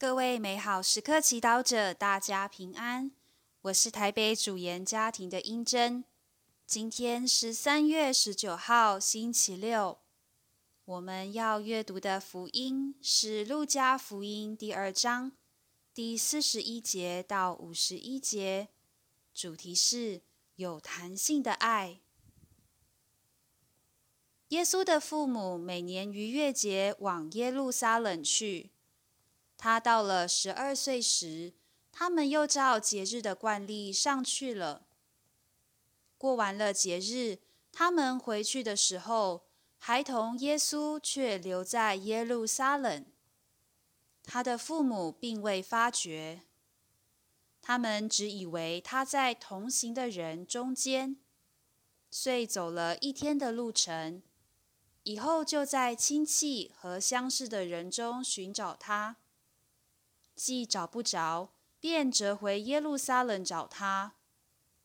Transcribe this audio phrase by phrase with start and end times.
[0.00, 3.10] 各位美好时刻祈祷者，大家平安。
[3.60, 6.02] 我是台北主研家庭的英珍。
[6.66, 9.98] 今天是三月十九号，星期六。
[10.86, 15.32] 我们要阅读的福音是《路加福音》第二章
[15.92, 18.68] 第四十一节到五十一节，
[19.34, 20.22] 主题是
[20.56, 22.00] 有弹性的爱。
[24.48, 28.70] 耶稣的父母每年逾越节往耶路撒冷去。
[29.62, 31.52] 他到了十二岁时，
[31.92, 34.86] 他们又照节日的惯例上去了。
[36.16, 39.44] 过完了节日，他们回去的时候，
[39.76, 43.04] 孩童耶稣却留在耶路撒冷。
[44.22, 46.40] 他的父母并未发觉，
[47.60, 51.18] 他们只以为他在同行的人中间，
[52.10, 54.22] 遂走了一天的路程，
[55.02, 59.18] 以后就在亲戚和相识的人中寻找他。
[60.34, 64.14] 既找不着，便折回耶路撒冷找他。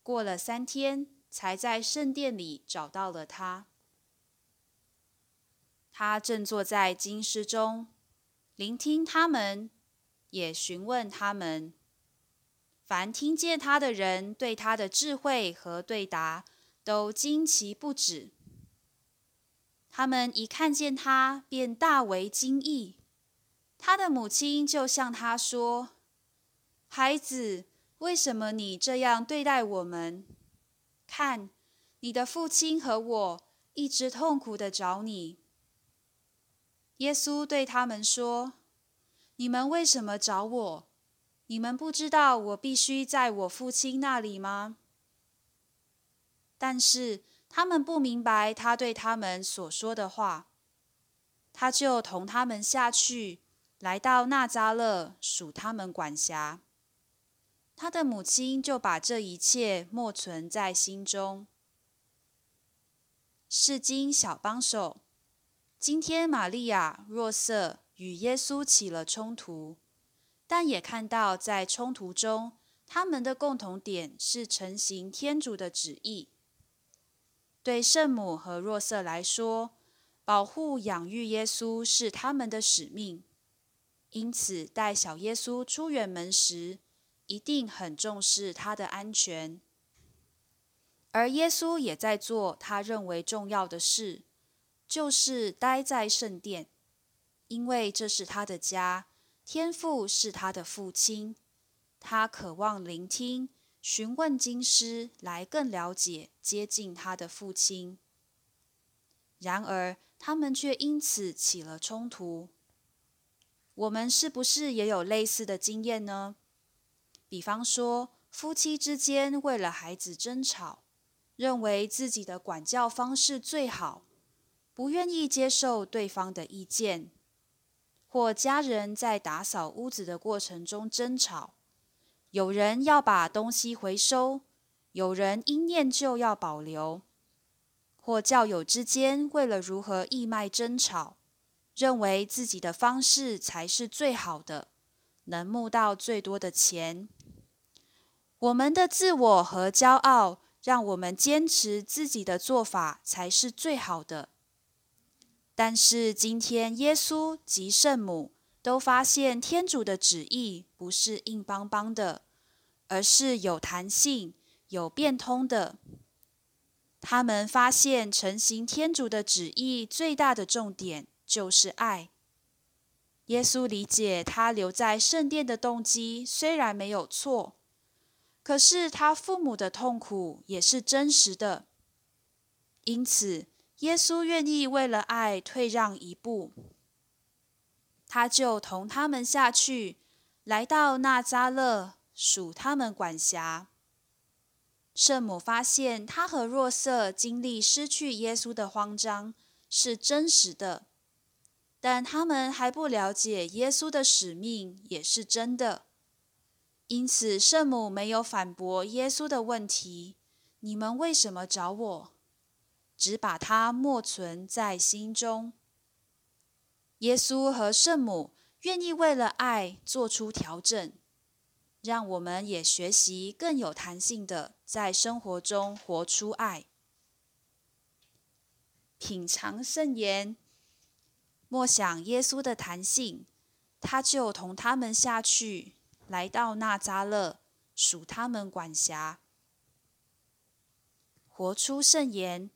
[0.04, 3.66] 过了三天，才在圣殿里找到了他。
[5.92, 7.88] 他正坐在经师中，
[8.56, 9.70] 聆听他们，
[10.30, 11.74] 也询问他们。
[12.86, 16.46] 凡听见他的人，对他的智慧和对答，
[16.84, 18.30] 都惊奇不止。
[19.90, 22.98] 他们一看见他，便大为惊异。
[23.88, 25.90] 他的母亲就向他说
[26.90, 27.66] ：“孩子，
[28.00, 30.26] 为什么你这样对待我们？
[31.06, 31.52] 看，
[32.00, 33.42] 你的父亲和我
[33.76, 35.38] 一直痛苦的找你。”
[36.98, 38.54] 耶稣对他们说
[39.38, 40.88] ：“你们为什么找我？
[41.46, 44.78] 你们不知道我必须在我父亲那里吗？”
[46.58, 50.48] 但是他们不明白他对他们所说的话，
[51.54, 53.45] 他就同他们下去。
[53.86, 56.60] 来到纳扎勒，属他们管辖。
[57.76, 61.46] 他的母亲就把这一切默存在心中。
[63.48, 65.02] 是经小帮手。
[65.78, 69.78] 今天玛利亚、若瑟与耶稣起了冲突，
[70.48, 72.54] 但也看到在冲突中，
[72.88, 76.30] 他们的共同点是成行天主的旨意。
[77.62, 79.76] 对圣母和若瑟来说，
[80.24, 83.24] 保护养育耶稣是他们的使命。
[84.16, 86.80] 因此，带小耶稣出远门时，
[87.28, 89.60] 一定很重视他的安全。
[91.12, 94.22] 而耶稣也在做他认为重要的事，
[94.88, 96.68] 就是待在圣殿，
[97.50, 99.08] 因为这是他的家，
[99.44, 101.36] 天父是他的父亲。
[102.00, 103.50] 他渴望聆听、
[103.82, 107.98] 询问经师，来更了解、接近他的父亲。
[109.40, 112.48] 然而，他们却因此起了冲突。
[113.76, 116.36] 我们是不是也有类似的经验呢？
[117.28, 120.84] 比方说，夫妻之间为了孩子争吵，
[121.36, 124.04] 认为自己的管教方式最好，
[124.74, 127.10] 不愿意接受对方的意见；
[128.08, 131.56] 或家人在打扫屋子的过程中争吵，
[132.32, 134.42] 有人要把东西回收，
[134.94, 137.02] 有人因念旧要保留；
[137.98, 141.18] 或教友之间为了如何义卖争吵。
[141.76, 144.70] 认为自己的方式才是最好的，
[145.26, 147.10] 能募到最多的钱。
[148.40, 154.30] 我们的自我和骄傲，让我们坚持自己的做法才是最好的。
[155.54, 162.24] 但是今天，耶稣及圣母都发现，天主的旨意不是硬邦邦的，
[162.88, 164.34] 而是有弹性、
[164.70, 165.76] 有变通的。
[167.00, 171.08] 他们发现，成行天主的旨意最大的重点。
[171.36, 172.12] 就是爱。
[173.26, 177.58] 耶稣理解他留在圣殿的动机虽然没有错，
[178.42, 181.66] 可是他父母的痛苦也是真实的。
[182.86, 183.48] 因此，
[183.80, 186.54] 耶稣愿意为了爱退让一步，
[188.08, 189.98] 他就同他们下去，
[190.46, 193.68] 来到那扎勒，属他们管辖。
[194.94, 199.34] 圣母发现他和若瑟经历失去耶稣的慌张
[199.70, 200.86] 是真实的。
[201.86, 205.86] 但他们还不了解耶稣的使命也是真的，
[206.88, 210.16] 因此圣母没有反驳耶稣的问题
[210.62, 212.14] ：“你们为什么找我？”
[212.98, 215.54] 只把它默存在心中。
[217.00, 220.92] 耶稣和圣母愿意为了爱做出调整，
[221.82, 226.66] 让我们也学习更有弹性的在生活中活出爱。
[228.98, 230.36] 品尝圣言。
[231.48, 233.26] 默想耶稣的弹性，
[233.80, 235.74] 他就同他们下去，
[236.08, 237.40] 来到那扎勒，
[237.76, 239.20] 属他们管辖。
[241.30, 242.50] 活出圣言，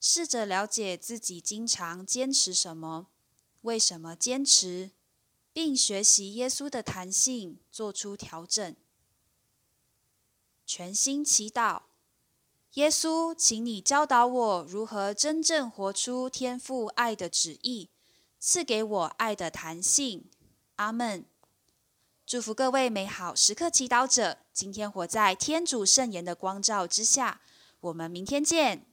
[0.00, 3.08] 试着了解自己经常坚持什么，
[3.62, 4.90] 为什么坚持，
[5.52, 8.74] 并学习耶稣的弹性，做出调整。
[10.64, 11.82] 全心祈祷，
[12.74, 17.90] 耶稣，请你教导我如何真正活出天父爱的旨意，
[18.48, 20.30] 赐给我爱的弹性。
[20.76, 21.24] 阿门。
[22.24, 27.40] 祝福各位美好时刻祈祷者，今天活在天主圣言的光照之下。
[27.80, 28.86] 我们明天见。